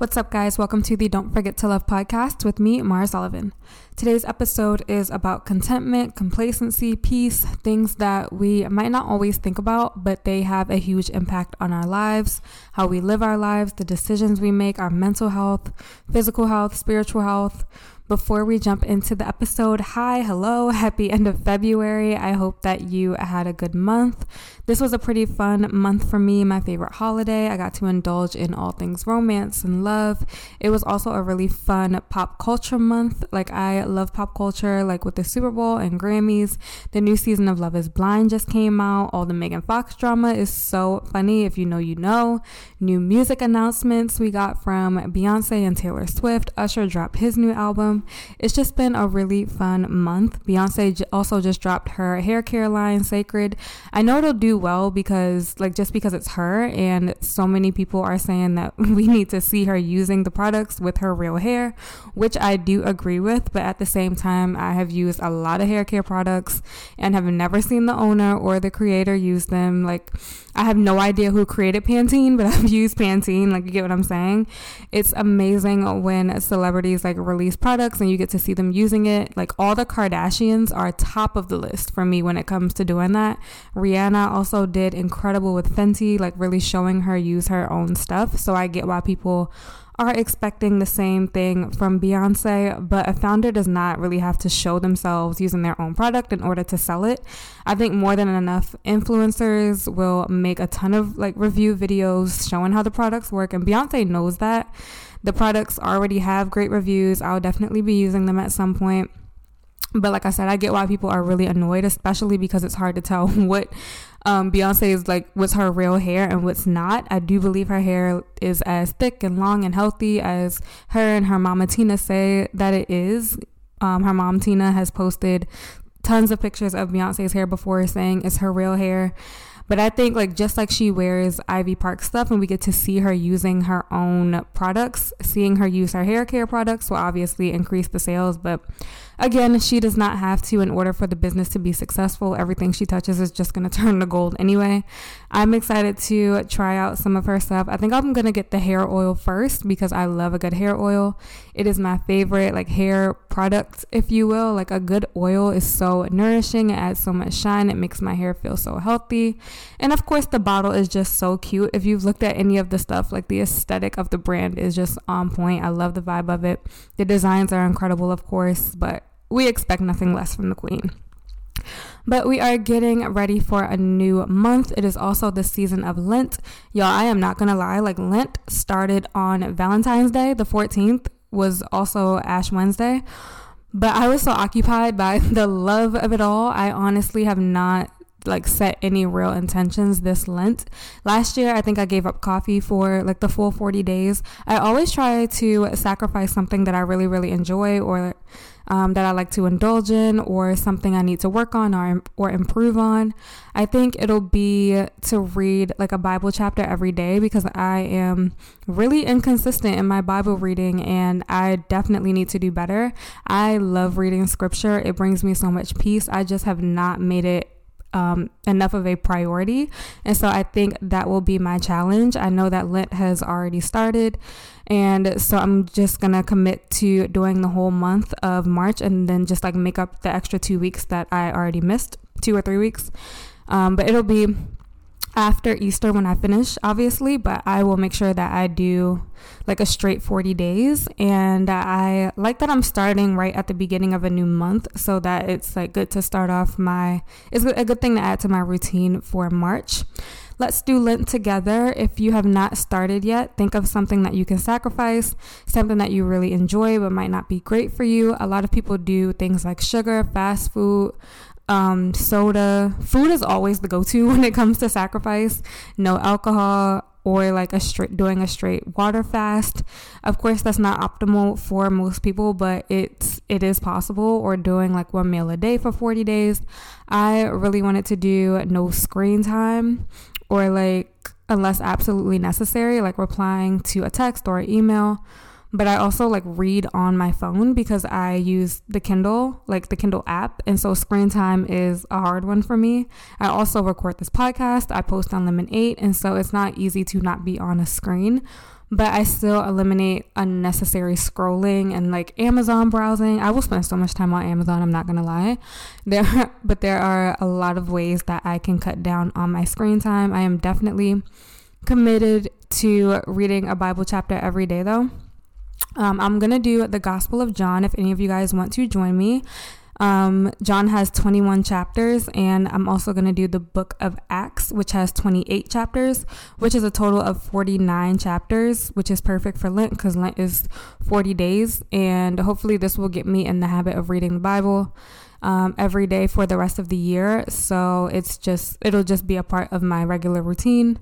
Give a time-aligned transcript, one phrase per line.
[0.00, 0.56] What's up, guys?
[0.56, 3.52] Welcome to the Don't Forget to Love podcast with me, Maura Sullivan.
[3.96, 10.02] Today's episode is about contentment, complacency, peace, things that we might not always think about,
[10.02, 12.40] but they have a huge impact on our lives,
[12.72, 15.70] how we live our lives, the decisions we make, our mental health,
[16.10, 17.66] physical health, spiritual health.
[18.10, 22.16] Before we jump into the episode, hi, hello, happy end of February.
[22.16, 24.26] I hope that you had a good month.
[24.66, 27.48] This was a pretty fun month for me, my favorite holiday.
[27.48, 30.26] I got to indulge in all things romance and love.
[30.58, 33.24] It was also a really fun pop culture month.
[33.30, 36.58] Like, I love pop culture, like with the Super Bowl and Grammys.
[36.90, 39.10] The new season of Love is Blind just came out.
[39.12, 41.44] All the Megan Fox drama is so funny.
[41.44, 42.40] If you know, you know.
[42.80, 46.50] New music announcements we got from Beyonce and Taylor Swift.
[46.56, 47.99] Usher dropped his new album.
[48.38, 50.44] It's just been a really fun month.
[50.44, 53.54] Beyonce also just dropped her hair care line, Cécred.
[53.92, 58.00] I know it'll do well because like just because it's her and so many people
[58.00, 61.74] are saying that we need to see her using the products with her real hair,
[62.14, 65.60] which I do agree with, but at the same time I have used a lot
[65.60, 66.62] of hair care products
[66.98, 69.84] and have never seen the owner or the creator use them.
[69.84, 70.12] Like
[70.54, 73.92] I have no idea who created Pantene, but I've used Pantene, like you get what
[73.92, 74.46] I'm saying?
[74.92, 79.34] It's amazing when celebrities like release products and you get to see them using it.
[79.38, 82.84] Like all the Kardashians are top of the list for me when it comes to
[82.84, 83.38] doing that.
[83.74, 88.36] Rihanna also also did incredible with Fenty, like really showing her use her own stuff.
[88.36, 89.52] So I get why people
[90.00, 94.48] are expecting the same thing from Beyonce, but a founder does not really have to
[94.48, 97.20] show themselves using their own product in order to sell it.
[97.66, 102.72] I think more than enough influencers will make a ton of like review videos showing
[102.72, 104.74] how the products work, and Beyonce knows that.
[105.22, 107.20] The products already have great reviews.
[107.20, 109.10] I'll definitely be using them at some point.
[109.92, 112.94] But like I said, I get why people are really annoyed, especially because it's hard
[112.94, 113.70] to tell what
[114.26, 117.06] um, Beyonce is like what's her real hair and what's not.
[117.10, 121.26] I do believe her hair is as thick and long and healthy as her and
[121.26, 123.38] her mama Tina say that it is.
[123.80, 125.46] Um, her mom Tina has posted
[126.02, 129.14] tons of pictures of Beyonce's hair before saying it's her real hair.
[129.68, 132.72] But I think like just like she wears Ivy Park stuff and we get to
[132.72, 137.52] see her using her own products, seeing her use her hair care products will obviously
[137.52, 138.64] increase the sales, but
[139.20, 142.34] Again, she does not have to in order for the business to be successful.
[142.34, 144.82] Everything she touches is just going to turn to gold anyway.
[145.30, 147.66] I'm excited to try out some of her stuff.
[147.68, 150.54] I think I'm going to get the hair oil first because I love a good
[150.54, 151.20] hair oil.
[151.52, 154.54] It is my favorite like hair product, if you will.
[154.54, 156.70] Like a good oil is so nourishing.
[156.70, 157.68] It adds so much shine.
[157.68, 159.38] It makes my hair feel so healthy.
[159.78, 161.68] And of course, the bottle is just so cute.
[161.74, 164.74] If you've looked at any of the stuff, like the aesthetic of the brand is
[164.74, 165.62] just on point.
[165.62, 166.64] I love the vibe of it.
[166.96, 170.90] The designs are incredible, of course, but we expect nothing less from the Queen.
[172.06, 174.72] But we are getting ready for a new month.
[174.76, 176.38] It is also the season of Lent.
[176.72, 181.62] Y'all, I am not gonna lie, like Lent started on Valentine's Day, the 14th was
[181.70, 183.02] also Ash Wednesday.
[183.72, 186.48] But I was so occupied by the love of it all.
[186.48, 187.90] I honestly have not
[188.26, 190.66] like set any real intentions this Lent.
[191.04, 194.22] Last year, I think I gave up coffee for like the full 40 days.
[194.46, 198.14] I always try to sacrifice something that I really, really enjoy or
[198.68, 202.02] um, that I like to indulge in or something I need to work on or,
[202.16, 203.14] or improve on.
[203.54, 208.32] I think it'll be to read like a Bible chapter every day because I am
[208.66, 212.92] really inconsistent in my Bible reading and I definitely need to do better.
[213.26, 216.08] I love reading scripture, it brings me so much peace.
[216.08, 217.50] I just have not made it
[217.92, 219.70] um, enough of a priority.
[220.04, 222.16] And so I think that will be my challenge.
[222.16, 224.18] I know that Lent has already started.
[224.70, 229.08] And so I'm just going to commit to doing the whole month of March and
[229.08, 232.40] then just like make up the extra two weeks that I already missed, two or
[232.40, 232.92] three weeks.
[233.48, 234.28] Um, but it'll be
[235.16, 239.02] after Easter when I finish, obviously, but I will make sure that I do
[239.46, 240.88] like a straight 40 days.
[240.98, 245.00] And I like that I'm starting right at the beginning of a new month so
[245.00, 248.28] that it's like good to start off my, it's a good thing to add to
[248.28, 249.82] my routine for March.
[250.38, 251.74] Let's do Lent together.
[251.76, 255.90] If you have not started yet, think of something that you can sacrifice, something that
[255.90, 258.16] you really enjoy but might not be great for you.
[258.18, 260.94] A lot of people do things like sugar, fast food,
[261.50, 262.74] um, soda.
[262.80, 265.42] Food is always the go-to when it comes to sacrifice.
[265.76, 269.62] No alcohol or like a straight doing a straight water fast.
[270.04, 274.04] Of course, that's not optimal for most people, but it's it is possible.
[274.04, 276.40] Or doing like one meal a day for 40 days.
[276.88, 279.86] I really wanted to do no screen time
[280.28, 285.04] or like unless absolutely necessary, like replying to a text or email
[285.52, 289.76] but I also like read on my phone because I use the Kindle, like the
[289.76, 290.42] Kindle app.
[290.46, 292.86] And so screen time is a hard one for me.
[293.18, 297.00] I also record this podcast, I post on Lemon8, and so it's not easy to
[297.00, 298.22] not be on a screen.
[298.72, 303.18] but I still eliminate unnecessary scrolling and like Amazon browsing.
[303.20, 305.38] I will spend so much time on Amazon, I'm not gonna lie.
[305.84, 309.44] There but there are a lot of ways that I can cut down on my
[309.44, 310.12] screen time.
[310.12, 311.02] I am definitely
[311.66, 314.90] committed to reading a Bible chapter every day though.
[315.76, 318.66] Um, I'm gonna do the Gospel of John if any of you guys want to
[318.66, 319.22] join me.
[319.80, 324.52] Um, John has 21 chapters, and I'm also going to do the book of Acts,
[324.52, 326.04] which has 28 chapters,
[326.38, 330.46] which is a total of 49 chapters, which is perfect for Lent because Lent is
[330.86, 331.62] 40 days.
[331.72, 334.76] And hopefully, this will get me in the habit of reading the Bible.
[335.22, 337.26] Um, every day for the rest of the year.
[337.28, 340.78] So it's just, it'll just be a part of my regular routine.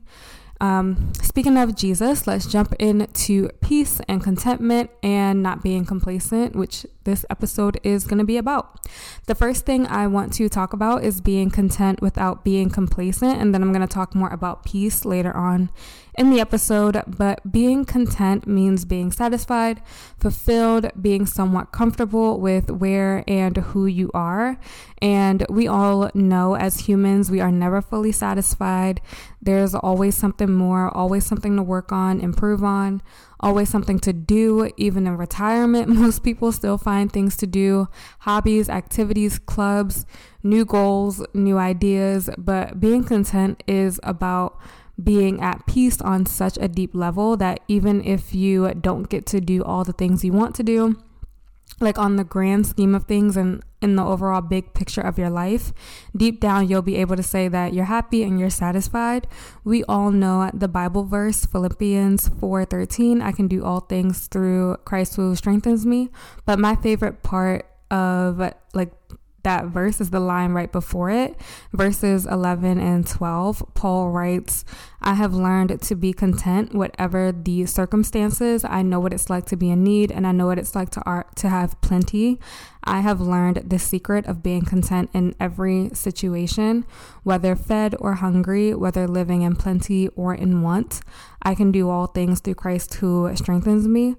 [0.61, 6.85] Um, speaking of Jesus, let's jump into peace and contentment and not being complacent, which
[7.05, 8.85] this episode is going to be about.
[9.27, 13.55] The first thing I want to talk about is being content without being complacent, and
[13.55, 15.71] then I'm going to talk more about peace later on
[16.19, 17.03] in the episode.
[17.07, 19.81] But being content means being satisfied,
[20.19, 24.59] fulfilled, being somewhat comfortable with where and who you are.
[25.01, 29.01] And we all know as humans, we are never fully satisfied.
[29.41, 33.01] There's always something more, always something to work on, improve on
[33.41, 34.71] always something to do.
[34.77, 37.89] Even in retirement, most people still find things to do
[38.21, 40.07] hobbies, activities, clubs,
[40.43, 42.29] new goals, new ideas.
[42.37, 44.59] But being content is about
[45.03, 49.41] being at peace on such a deep level that even if you don't get to
[49.41, 50.97] do all the things you want to do,
[51.81, 55.31] like on the grand scheme of things and in the overall big picture of your
[55.31, 55.73] life,
[56.17, 59.29] deep down you'll be able to say that you're happy and you're satisfied.
[59.63, 65.15] We all know the Bible verse Philippians 4:13, I can do all things through Christ
[65.15, 66.11] who strengthens me,
[66.45, 68.93] but my favorite part of like
[69.43, 71.41] that verse is the line right before it.
[71.73, 74.65] Verses 11 and 12, Paul writes,
[75.01, 78.65] I have learned to be content whatever the circumstances.
[78.65, 80.91] I know what it's like to be in need and I know what it's like
[80.91, 82.41] to to have plenty.
[82.83, 86.85] I have learned the secret of being content in every situation,
[87.23, 91.01] whether fed or hungry, whether living in plenty or in want.
[91.43, 94.17] I can do all things through Christ who strengthens me.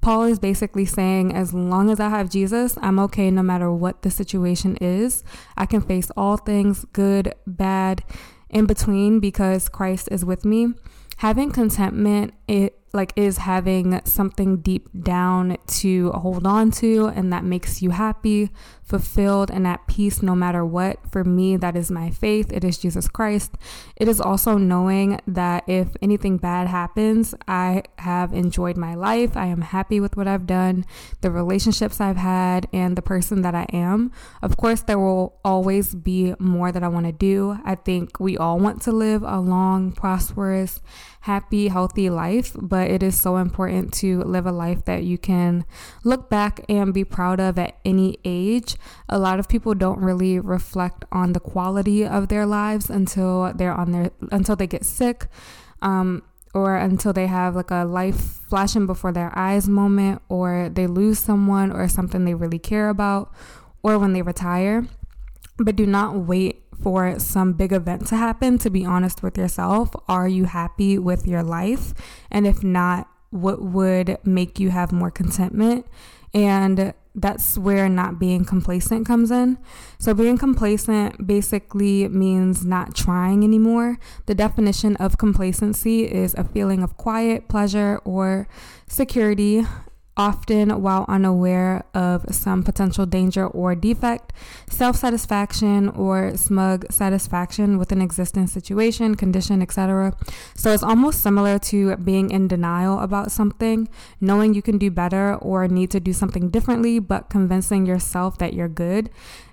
[0.00, 4.02] Paul is basically saying, as long as I have Jesus, I'm okay no matter what
[4.02, 5.22] the situation is.
[5.56, 8.02] I can face all things, good, bad,
[8.48, 10.74] in between, because Christ is with me.
[11.18, 17.44] Having contentment, it like is having something deep down to hold on to and that
[17.44, 18.50] makes you happy,
[18.82, 20.98] fulfilled and at peace no matter what.
[21.10, 22.52] For me, that is my faith.
[22.52, 23.56] It is Jesus Christ.
[23.96, 29.36] It is also knowing that if anything bad happens, I have enjoyed my life.
[29.36, 30.84] I am happy with what I've done,
[31.20, 34.10] the relationships I've had, and the person that I am.
[34.42, 37.58] Of course, there will always be more that I want to do.
[37.64, 40.80] I think we all want to live a long, prosperous,
[41.22, 45.64] happy, healthy life, but it is so important to live a life that you can
[46.04, 48.76] look back and be proud of at any age.
[49.08, 53.74] A lot of people don't really reflect on the quality of their lives until they're
[53.74, 55.26] on their until they get sick.
[55.82, 56.22] Um,
[56.52, 61.18] or until they have like a life flashing before their eyes moment, or they lose
[61.18, 63.32] someone or something they really care about,
[63.82, 64.86] or when they retire.
[65.58, 69.90] But do not wait for some big event to happen to be honest with yourself.
[70.08, 71.94] Are you happy with your life?
[72.30, 75.86] And if not, what would make you have more contentment?
[76.32, 79.58] And that's where not being complacent comes in.
[79.98, 83.98] So, being complacent basically means not trying anymore.
[84.26, 88.48] The definition of complacency is a feeling of quiet, pleasure, or
[88.86, 89.66] security
[90.20, 94.34] often while unaware of some potential danger or defect,
[94.68, 100.14] self satisfaction or smug satisfaction with an existing situation, condition, etc.
[100.54, 103.88] So it's almost similar to being in denial about something,
[104.20, 108.52] knowing you can do better or need to do something differently, but convincing yourself that
[108.52, 109.08] you're good.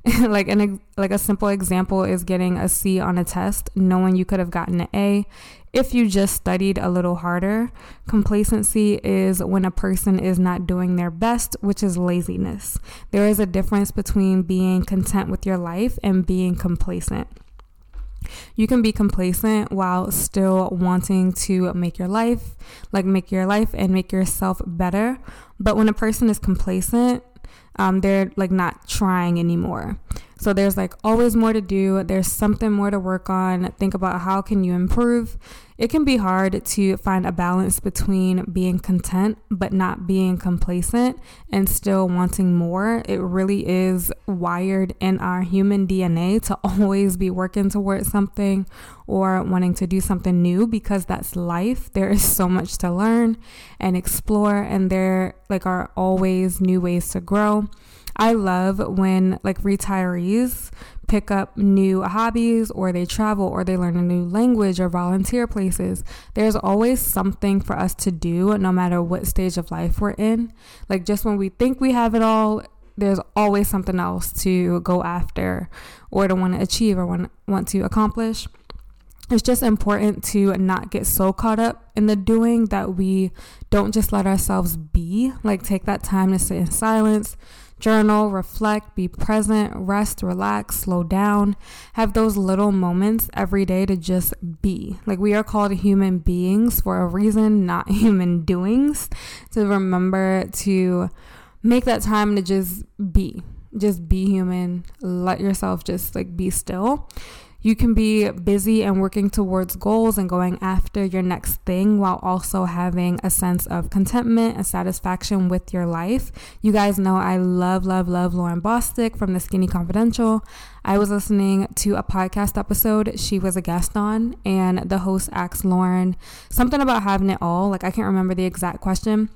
[0.28, 4.26] like an like a simple example is getting a C on a test, knowing you
[4.26, 5.26] could have gotten an A
[5.74, 7.72] if you just studied a little harder.
[8.08, 12.80] Complacency is when a person is not doing their best, which is laziness.
[13.12, 17.28] There is a difference between being content with your life and being complacent.
[18.56, 22.56] You can be complacent while still wanting to make your life,
[22.92, 25.20] like make your life and make yourself better.
[25.60, 27.24] But when a person is complacent,
[27.78, 30.00] um, they're like not trying anymore.
[30.40, 32.04] So there's like always more to do.
[32.04, 33.72] There's something more to work on.
[33.74, 35.38] Think about how can you improve.
[35.78, 41.20] It can be hard to find a balance between being content but not being complacent
[41.52, 43.04] and still wanting more.
[43.08, 48.66] It really is wired in our human DNA to always be working towards something
[49.06, 51.92] or wanting to do something new because that's life.
[51.94, 53.38] There is so much to learn
[53.80, 57.70] and explore and there like are always new ways to grow.
[58.18, 60.72] I love when like retirees
[61.08, 65.48] pick up new hobbies or they travel or they learn a new language or volunteer
[65.48, 66.04] places.
[66.34, 70.52] There's always something for us to do no matter what stage of life we're in.
[70.90, 72.64] Like just when we think we have it all,
[72.98, 75.70] there's always something else to go after
[76.12, 78.48] or to want to achieve or want, want to accomplish.
[79.30, 83.32] It's just important to not get so caught up in the doing that we
[83.70, 85.34] don't just let ourselves be.
[85.44, 87.36] Like, take that time to sit in silence,
[87.80, 91.56] Journal, reflect, be present, rest, relax, slow down.
[91.94, 94.98] Have those little moments every day to just be.
[95.06, 99.10] Like we are called human beings for a reason, not human doings.
[99.52, 101.10] To remember to
[101.62, 103.44] make that time to just be.
[103.78, 104.86] Just be human.
[105.02, 107.08] Let yourself just like be still
[107.62, 112.20] you can be busy and working towards goals and going after your next thing while
[112.22, 116.32] also having a sense of contentment and satisfaction with your life.
[116.62, 120.44] You guys know I love, love, love Lauryn Bosstick from the Skinny Confidential.
[120.86, 125.30] I was listening to a podcast episode she was a guest on, and the host
[125.34, 126.16] asked Lauryn
[126.50, 127.70] something about having it all.
[127.70, 129.30] Like, I can't remember the exact question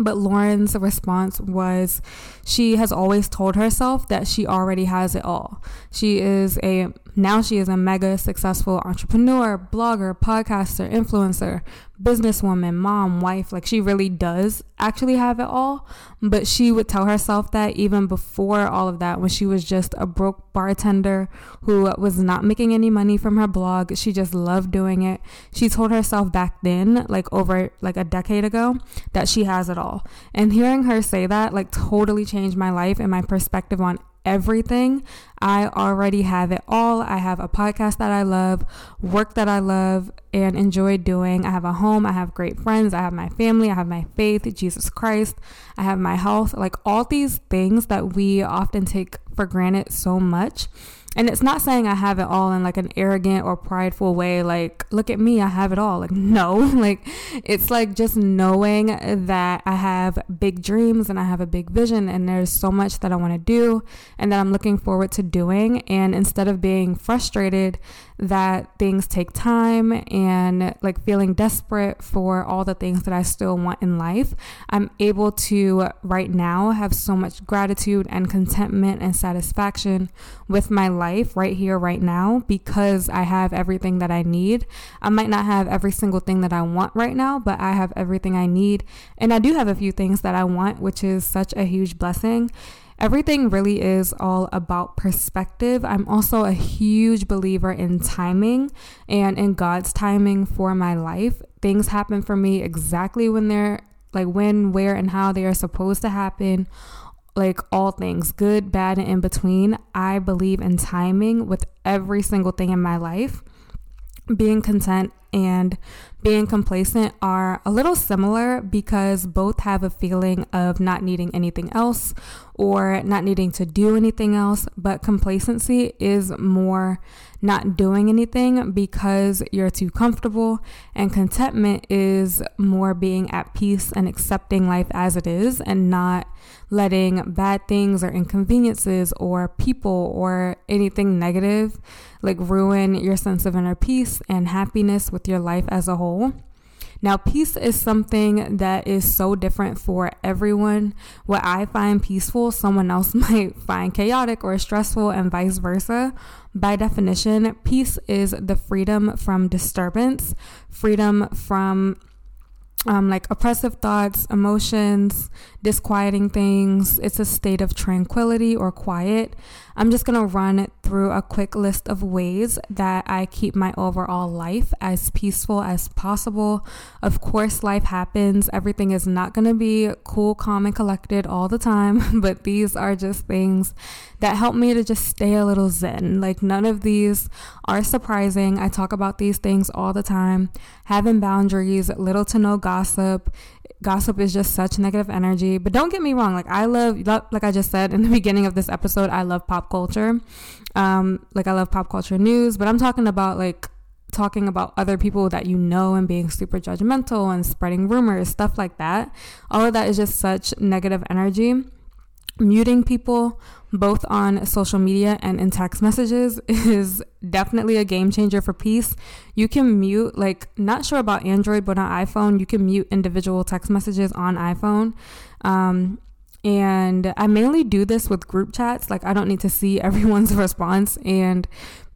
[0.00, 2.00] but Lauryn's response was
[2.44, 5.62] she has always told herself that she already has it all.
[5.92, 11.62] She is a now she is a mega successful entrepreneur, blogger, podcaster, influencer,
[12.02, 13.52] businesswoman, mom, wife.
[13.52, 15.86] Like she really does actually have it all.
[16.22, 19.94] But she would tell herself that even before all of that, when she was just
[19.98, 21.28] a broke bartender
[21.62, 25.20] who was not making any money from her blog, she just loved doing it.
[25.54, 28.76] She told herself back then, like over like a decade ago,
[29.12, 30.06] that she has it all.
[30.34, 35.02] And hearing her say that like totally changed my life and my perspective on everything.
[35.38, 37.00] I already have it all.
[37.00, 38.64] I have a podcast that I love,
[39.00, 41.46] work that I love and enjoy doing.
[41.46, 44.06] I have a home, I have great friends, I have my family, I have my
[44.16, 45.36] faith, Jesus Christ,
[45.78, 46.54] I have my health.
[46.54, 50.68] Like all these things that we often take for granted so much
[51.16, 54.44] and it's not saying I have it all in like an arrogant or prideful way,
[54.44, 55.98] like, look at me, I have it all.
[55.98, 57.00] Like, no, like,
[57.44, 62.08] it's like just knowing that I have big dreams and I have a big vision
[62.08, 63.82] and there's so much that I want to do
[64.18, 65.82] and that I'm looking forward to doing.
[65.82, 67.78] And instead of being frustrated
[68.18, 73.56] that things take time and like feeling desperate for all the things that I still
[73.56, 74.34] want in life,
[74.68, 80.10] I'm able to right now have so much gratitude and contentment and satisfaction
[80.46, 84.66] with my life right here, right now, because I have everything that I need.
[85.00, 87.92] I might not have every single thing that I want right now, but I have
[87.96, 88.84] everything I need.
[89.18, 91.98] And I do have a few things that I want, which is such a huge
[91.98, 92.50] blessing
[93.00, 95.84] everything really is all about perspective.
[95.84, 98.70] I'm also a huge believer in timing
[99.08, 101.40] and in God's timing for my life.
[101.62, 103.80] Things happen for me exactly when they're
[104.12, 106.66] like when, where, and how they are supposed to happen.
[107.36, 109.78] Like all things, good, bad, and in between.
[109.94, 113.42] I believe in timing with every single thing in my life.
[114.34, 115.78] Being content and
[116.22, 121.72] being complacent are a little similar because both have a feeling of not needing anything
[121.72, 122.14] else
[122.54, 127.00] or not needing to do anything else, but complacency is more
[127.40, 130.58] not doing anything because you're too comfortable,
[130.94, 136.26] and contentment is more being at peace and accepting life as it is and not
[136.68, 141.78] letting bad things or inconveniences or people or anything negative
[142.22, 146.32] like ruin your sense of inner peace and happiness with your life as a whole.
[147.02, 150.94] Now, peace is something that is so different for everyone.
[151.24, 156.14] What I find peaceful, someone else might find chaotic or stressful, and vice versa.
[156.54, 160.34] By definition, peace is the freedom from disturbance,
[160.70, 161.96] freedom from
[162.86, 165.30] um, like oppressive thoughts, emotions,
[165.62, 166.98] disquieting things.
[167.00, 169.36] It's a state of tranquility or quiet.
[169.80, 174.28] I'm just to run through a quick list of ways that I keep my overall
[174.28, 176.66] life as peaceful as possible.
[177.00, 178.50] Of course, life happens.
[178.52, 182.94] Everything is not to be cool, calm, and collected all the time, but these are
[182.94, 183.72] just things
[184.18, 186.20] that help me to just stay a little zen.
[186.20, 187.30] Like, none of these
[187.64, 188.58] are surprising.
[188.58, 190.50] I talk about these things all the time.
[190.84, 193.34] Having boundaries, little to no gossip.
[193.82, 195.58] Gossip is just such negative energy.
[195.58, 198.46] But don't get me wrong, like I love, like I just said in the beginning
[198.46, 200.20] of this episode, I love pop culture.
[200.74, 203.68] Um, like I love pop culture news, but I'm talking about like
[204.12, 208.58] talking about other people that you know and being super judgmental and spreading rumors, stuff
[208.58, 209.14] like that.
[209.50, 211.64] All of that is just such negative energy.
[212.38, 213.40] Muting people
[213.72, 218.96] both on social media and in text messages is definitely a game changer for peace.
[219.34, 223.44] You can mute, like, not sure about Android, but on iPhone, you can mute individual
[223.44, 224.94] text messages on iPhone.
[225.42, 225.98] Um,
[226.44, 228.90] and I mainly do this with group chats.
[228.90, 230.96] Like, I don't need to see everyone's response.
[231.04, 231.46] And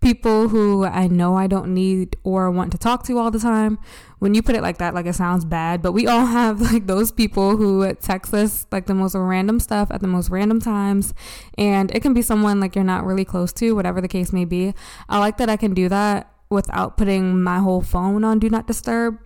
[0.01, 3.79] people who I know I don't need or want to talk to all the time.
[4.19, 6.87] When you put it like that, like it sounds bad, but we all have like
[6.87, 11.15] those people who text us like the most random stuff at the most random times.
[11.57, 14.45] And it can be someone like you're not really close to, whatever the case may
[14.45, 14.75] be.
[15.09, 18.67] I like that I can do that without putting my whole phone on do not
[18.67, 19.19] disturb.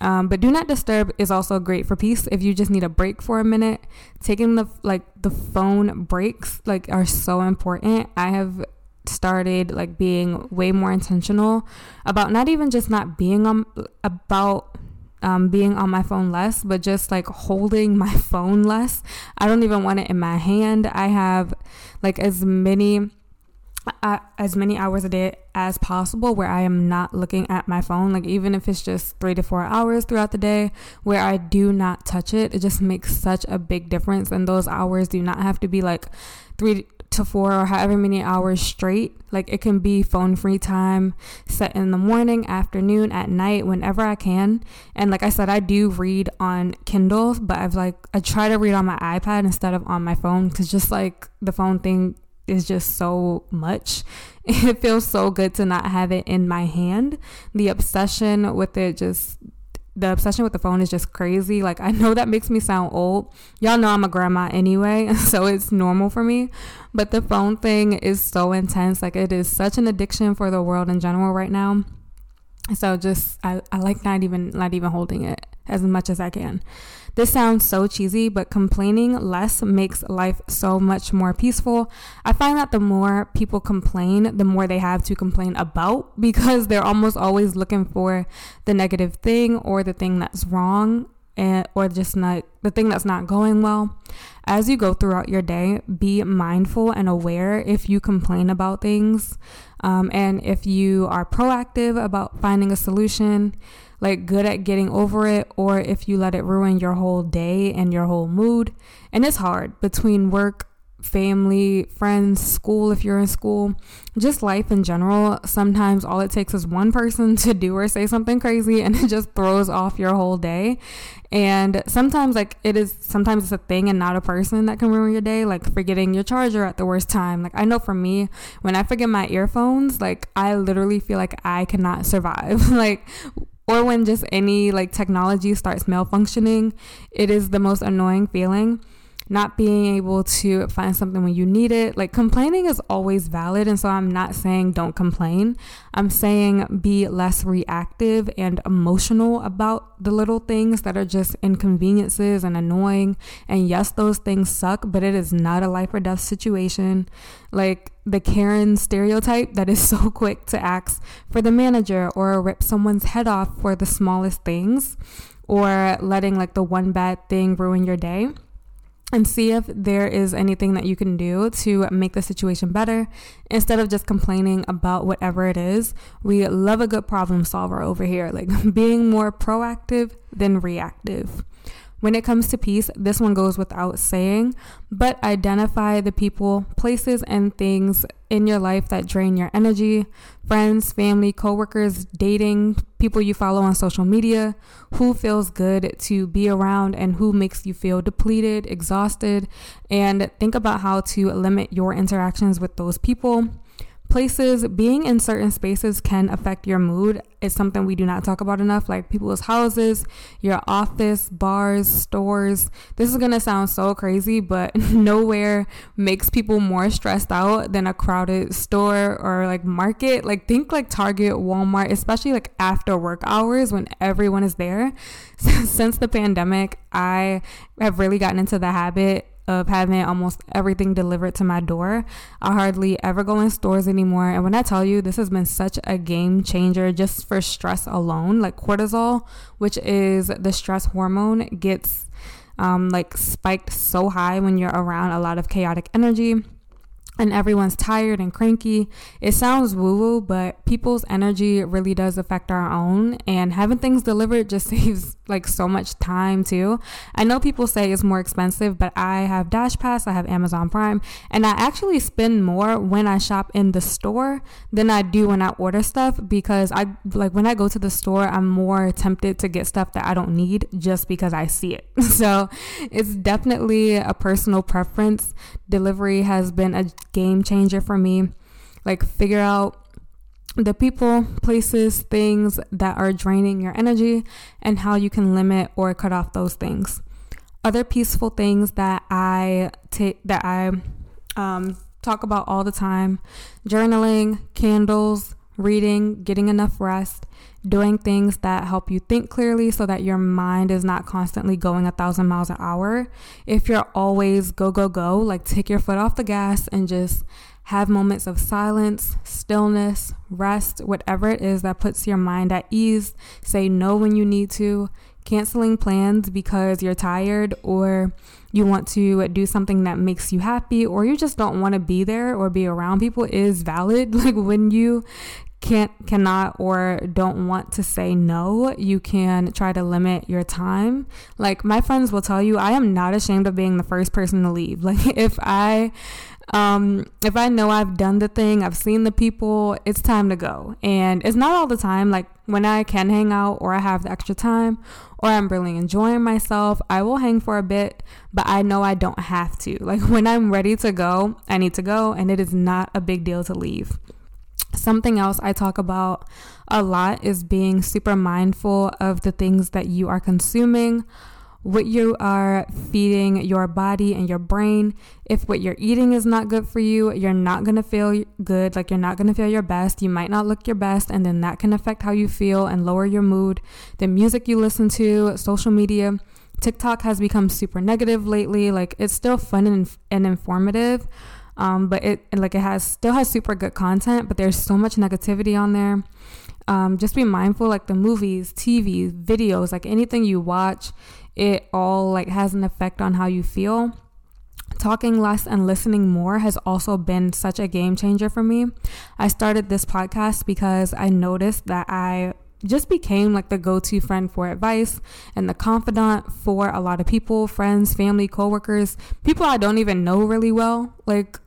[0.00, 2.88] Um, but do not disturb is also great for peace if you just need a
[2.88, 3.80] break for a minute.
[4.22, 8.10] Taking the like the phone breaks like are so important.
[8.16, 8.64] I have
[9.08, 11.66] started like being way more intentional
[12.04, 13.64] about not even just not being on
[14.04, 14.76] about
[15.22, 19.02] um, being on my phone less, but just like holding my phone less.
[19.38, 20.86] I don't even want it in my hand.
[20.88, 21.54] I have
[22.02, 23.10] like as many
[24.02, 27.80] uh, as many hours a day as possible where I am not looking at my
[27.80, 28.12] phone.
[28.12, 31.72] Like even if it's just three to four hours throughout the day where I do
[31.72, 34.30] not touch it, it just makes such a big difference.
[34.30, 36.06] And those hours do not have to be like
[36.58, 39.16] three to four or however many hours straight.
[39.30, 41.14] Like it can be phone free time
[41.48, 44.62] set in the morning, afternoon, at night, whenever I can.
[44.94, 48.56] And like I said, I do read on Kindle, but I've like, I try to
[48.56, 52.16] read on my iPad instead of on my phone because just like the phone thing
[52.46, 54.02] is just so much.
[54.48, 57.18] It feels so good to not have it in my hand.
[57.52, 59.38] The obsession with it just
[59.96, 61.62] the obsession with the phone is just crazy.
[61.62, 63.32] Like, I know that makes me sound old.
[63.60, 66.50] Y'all know I'm a grandma anyway, so it's normal for me.
[66.94, 69.02] But the phone thing is so intense.
[69.02, 71.82] Like, it is such an addiction for the world in general right now.
[72.74, 76.30] So just I, I like not even not even holding it as much as I
[76.30, 76.62] can.
[77.16, 81.90] This sounds so cheesy, but complaining less makes life so much more peaceful.
[82.26, 86.66] I find that the more people complain, the more they have to complain about because
[86.66, 88.26] they're almost always looking for
[88.66, 91.06] the negative thing or the thing that's wrong
[91.38, 93.96] and, or just not the thing that's not going well.
[94.44, 99.38] As you go throughout your day, be mindful and aware if you complain about things
[99.80, 103.54] um, and if you are proactive about finding a solution
[104.00, 107.72] like good at getting over it or if you let it ruin your whole day
[107.72, 108.72] and your whole mood.
[109.12, 110.68] And it's hard between work,
[111.00, 113.74] family, friends, school if you're in school,
[114.18, 115.38] just life in general.
[115.44, 119.08] Sometimes all it takes is one person to do or say something crazy and it
[119.08, 120.78] just throws off your whole day.
[121.32, 124.90] And sometimes like it is sometimes it's a thing and not a person that can
[124.90, 127.42] ruin your day, like forgetting your charger at the worst time.
[127.42, 128.28] Like I know for me,
[128.62, 132.68] when I forget my earphones, like I literally feel like I cannot survive.
[132.70, 133.06] like
[133.66, 136.72] or when just any like technology starts malfunctioning,
[137.10, 138.80] it is the most annoying feeling.
[139.28, 141.96] Not being able to find something when you need it.
[141.96, 143.66] Like complaining is always valid.
[143.66, 145.56] And so I'm not saying don't complain.
[145.94, 152.44] I'm saying be less reactive and emotional about the little things that are just inconveniences
[152.44, 153.16] and annoying.
[153.48, 157.08] And yes, those things suck, but it is not a life or death situation.
[157.50, 162.62] Like the Karen stereotype that is so quick to ask for the manager or rip
[162.62, 164.96] someone's head off for the smallest things
[165.48, 168.28] or letting like the one bad thing ruin your day
[169.12, 173.06] and see if there is anything that you can do to make the situation better
[173.50, 175.94] instead of just complaining about whatever it is.
[176.22, 181.44] We love a good problem solver over here, like being more proactive than reactive.
[182.06, 184.54] When it comes to peace, this one goes without saying,
[184.92, 190.06] but identify the people, places, and things in your life that drain your energy.
[190.46, 194.54] Friends, family, coworkers, dating, people you follow on social media,
[194.94, 199.48] who feels good to be around and who makes you feel depleted, exhausted,
[199.90, 203.48] and think about how to limit your interactions with those people
[204.08, 207.20] places being in certain spaces can affect your mood.
[207.40, 210.04] It's something we do not talk about enough like people's houses
[210.40, 212.70] your office bars stores.
[212.96, 215.66] This is going to sound so crazy but nowhere
[215.96, 220.24] makes people more stressed out than a crowded store or like market.
[220.24, 224.92] Like think like target walmart especially like after work hours when everyone is there.
[225.36, 227.42] Since the pandemic i
[227.80, 232.04] have really gotten into the habit of having almost everything delivered to my door.
[232.42, 234.30] I hardly ever go in stores anymore.
[234.30, 237.86] And when I tell you this has been such a game changer just for stress
[237.86, 239.26] alone, like cortisol,
[239.58, 242.06] which is the stress hormone, gets
[242.58, 246.42] um, like spiked so high when you're around a lot of chaotic energy
[247.18, 248.88] and everyone's tired and cranky.
[249.20, 253.14] It sounds woo woo, but people's energy really does affect our own.
[253.26, 256.80] And having things delivered just saves like so much time too.
[257.14, 260.68] I know people say it's more expensive, but I have Dash Pass, I have Amazon
[260.68, 261.00] Prime,
[261.30, 265.42] and I actually spend more when I shop in the store than I do when
[265.42, 269.38] I order stuff because I like when I go to the store, I'm more tempted
[269.40, 271.86] to get stuff that I don't need just because I see it.
[272.02, 272.48] so
[272.90, 275.34] it's definitely a personal preference.
[275.68, 276.84] Delivery has been a
[277.16, 278.28] game changer for me.
[278.84, 279.70] Like, figure out
[280.56, 284.24] the people, places, things that are draining your energy
[284.62, 287.00] and how you can limit or cut off those things.
[287.64, 290.70] Other peaceful things that I take that I
[291.36, 293.18] um, talk about all the time:
[293.68, 297.26] journaling, candles, reading, getting enough rest,
[297.68, 301.86] doing things that help you think clearly so that your mind is not constantly going
[301.86, 303.08] a thousand miles an hour.
[303.46, 307.24] If you're always go, go, go, like take your foot off the gas and just
[307.64, 313.14] have moments of silence, stillness, rest, whatever it is that puts your mind at ease.
[313.42, 314.88] Say no when you need to.
[315.24, 318.12] Canceling plans because you're tired or
[318.52, 321.80] you want to do something that makes you happy or you just don't want to
[321.80, 324.14] be there or be around people is valid.
[324.26, 325.04] Like when you
[325.60, 331.06] can't cannot or don't want to say no you can try to limit your time.
[331.38, 334.42] Like my friends will tell you i am not ashamed of being the first person
[334.42, 334.84] to leave.
[334.86, 335.90] Like if i
[336.52, 340.36] um if i know i've done the thing i've seen the people it's time to
[340.36, 340.76] go.
[340.82, 342.10] And it's not all the time.
[342.10, 344.78] Like when i can hang out or i have the extra time
[345.18, 348.94] or i'm really enjoying myself i will hang for a bit but i know i
[348.94, 349.76] don't have to.
[349.82, 353.00] Like when i'm ready to go i need to go and it is not a
[353.00, 353.98] big deal to leave
[354.76, 356.28] Something else I talk about
[356.68, 361.04] a lot is being super mindful of the things that you are consuming,
[361.62, 364.94] what you are feeding your body and your brain.
[365.24, 368.90] If what you're eating is not good for you, you're not to feel good, like
[368.90, 370.00] you're not to feel your best.
[370.00, 372.86] You might not look your best, and then that can affect how you feel and
[372.86, 373.60] lower your mood.
[373.98, 376.18] The music you listen to, social media.
[376.60, 378.70] TikTok has become super negative lately.
[378.70, 381.06] Like it's still fun and, and informative,
[381.56, 384.96] um, but it like it has still has super good content, but there's so much
[384.96, 386.02] negativity on there.
[386.68, 390.90] Um, just be mindful, like the movies, TV, videos, like anything you watch,
[391.36, 393.96] it all like has an effect on how you feel.
[394.78, 398.66] Talking less and listening more has also been such a game changer for me.
[399.18, 404.30] I started this podcast because I noticed that I just became like the go-to friend
[404.30, 405.00] for advice
[405.34, 410.04] and the confidant for a lot of people, friends, family, coworkers, people I don't even
[410.04, 410.94] know really well.
[411.06, 411.38] Like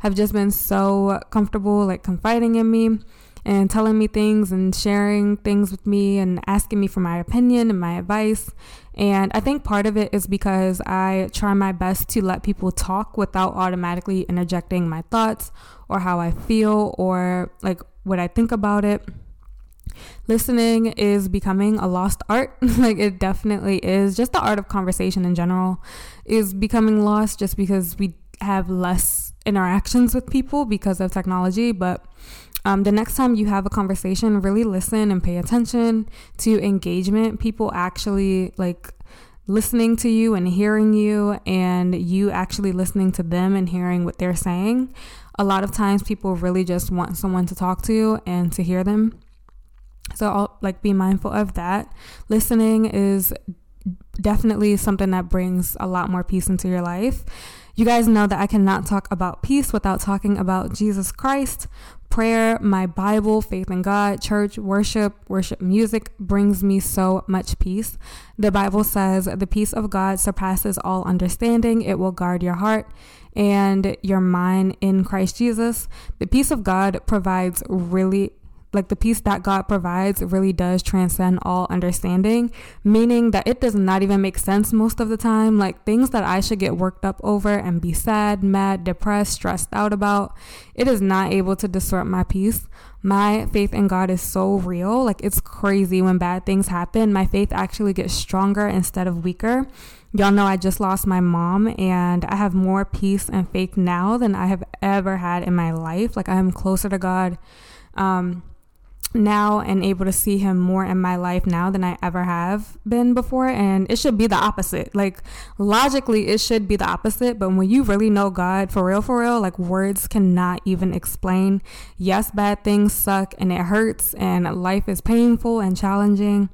[0.00, 2.98] have just been so comfortable like confiding in me
[3.46, 7.70] and telling me things and sharing things with me and asking me for my opinion
[7.70, 8.50] and my advice.
[8.94, 12.72] And I think part of it is because I try my best to let people
[12.72, 15.52] talk without automatically interjecting my thoughts
[15.88, 19.06] or how I feel or like what I think about it.
[20.26, 22.56] Listening is becoming a lost art.
[22.78, 24.16] like it definitely is.
[24.16, 25.80] Just the art of conversation in general
[26.24, 32.04] is becoming lost just because we have less interactions with people because of technology, but
[32.66, 37.38] um, the next time you have a conversation, really listen and pay attention to engagement.
[37.38, 38.92] People actually like
[39.46, 44.18] listening to you and hearing you, and you actually listening to them and hearing what
[44.18, 44.92] they're saying.
[45.38, 48.82] A lot of times, people really just want someone to talk to and to hear
[48.82, 49.16] them.
[50.16, 51.92] So, I'll like be mindful of that.
[52.28, 53.32] Listening is
[54.20, 57.24] definitely something that brings a lot more peace into your life.
[57.78, 61.66] You guys know that I cannot talk about peace without talking about Jesus Christ.
[62.08, 67.98] Prayer, my Bible, faith in God, church, worship, worship music brings me so much peace.
[68.38, 71.82] The Bible says the peace of God surpasses all understanding.
[71.82, 72.90] It will guard your heart
[73.34, 75.86] and your mind in Christ Jesus.
[76.18, 78.32] The peace of God provides really
[78.76, 82.52] like the peace that God provides really does transcend all understanding,
[82.84, 85.58] meaning that it does not even make sense most of the time.
[85.58, 89.70] Like things that I should get worked up over and be sad, mad, depressed, stressed
[89.72, 90.36] out about,
[90.74, 92.68] it is not able to distort my peace.
[93.02, 95.04] My faith in God is so real.
[95.04, 97.12] Like it's crazy when bad things happen.
[97.12, 99.66] My faith actually gets stronger instead of weaker.
[100.12, 104.16] Y'all know I just lost my mom and I have more peace and faith now
[104.16, 106.16] than I have ever had in my life.
[106.16, 107.38] Like I am closer to God.
[107.94, 108.42] Um,
[109.16, 112.78] now and able to see him more in my life now than I ever have
[112.88, 113.48] been before.
[113.48, 114.94] And it should be the opposite.
[114.94, 115.22] Like,
[115.58, 117.38] logically, it should be the opposite.
[117.38, 121.62] But when you really know God for real, for real, like, words cannot even explain.
[121.96, 126.48] Yes, bad things suck and it hurts, and life is painful and challenging.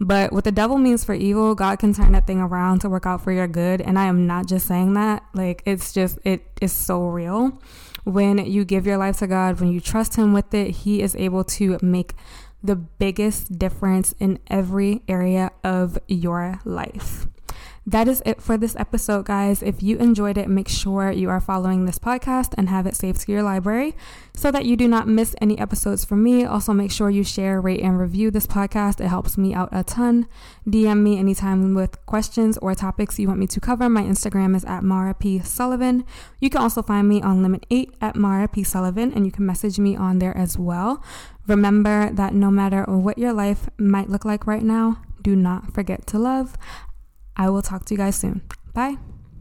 [0.00, 3.06] But what the devil means for evil, God can turn that thing around to work
[3.06, 3.80] out for your good.
[3.80, 5.24] And I am not just saying that.
[5.34, 7.60] Like, it's just, it is so real.
[8.04, 11.16] When you give your life to God, when you trust Him with it, He is
[11.16, 12.14] able to make
[12.62, 17.26] the biggest difference in every area of your life.
[17.86, 19.62] That is it for this episode, guys.
[19.62, 23.20] If you enjoyed it, make sure you are following this podcast and have it saved
[23.22, 23.94] to your library
[24.34, 26.46] so that you do not miss any episodes from me.
[26.46, 29.04] Also, make sure you share, rate, and review this podcast.
[29.04, 30.26] It helps me out a ton.
[30.66, 33.90] DM me anytime with questions or topics you want me to cover.
[33.90, 35.40] My Instagram is at Maura P.
[35.40, 36.06] Sullivan.
[36.40, 38.64] You can also find me on Lemon8 at Maura P.
[38.64, 41.04] Sullivan, and you can message me on there as well.
[41.46, 46.06] Remember that no matter what your life might look like right now, do not forget
[46.06, 46.56] to love.
[47.36, 48.42] I will talk to you guys soon.
[48.72, 48.96] Bye.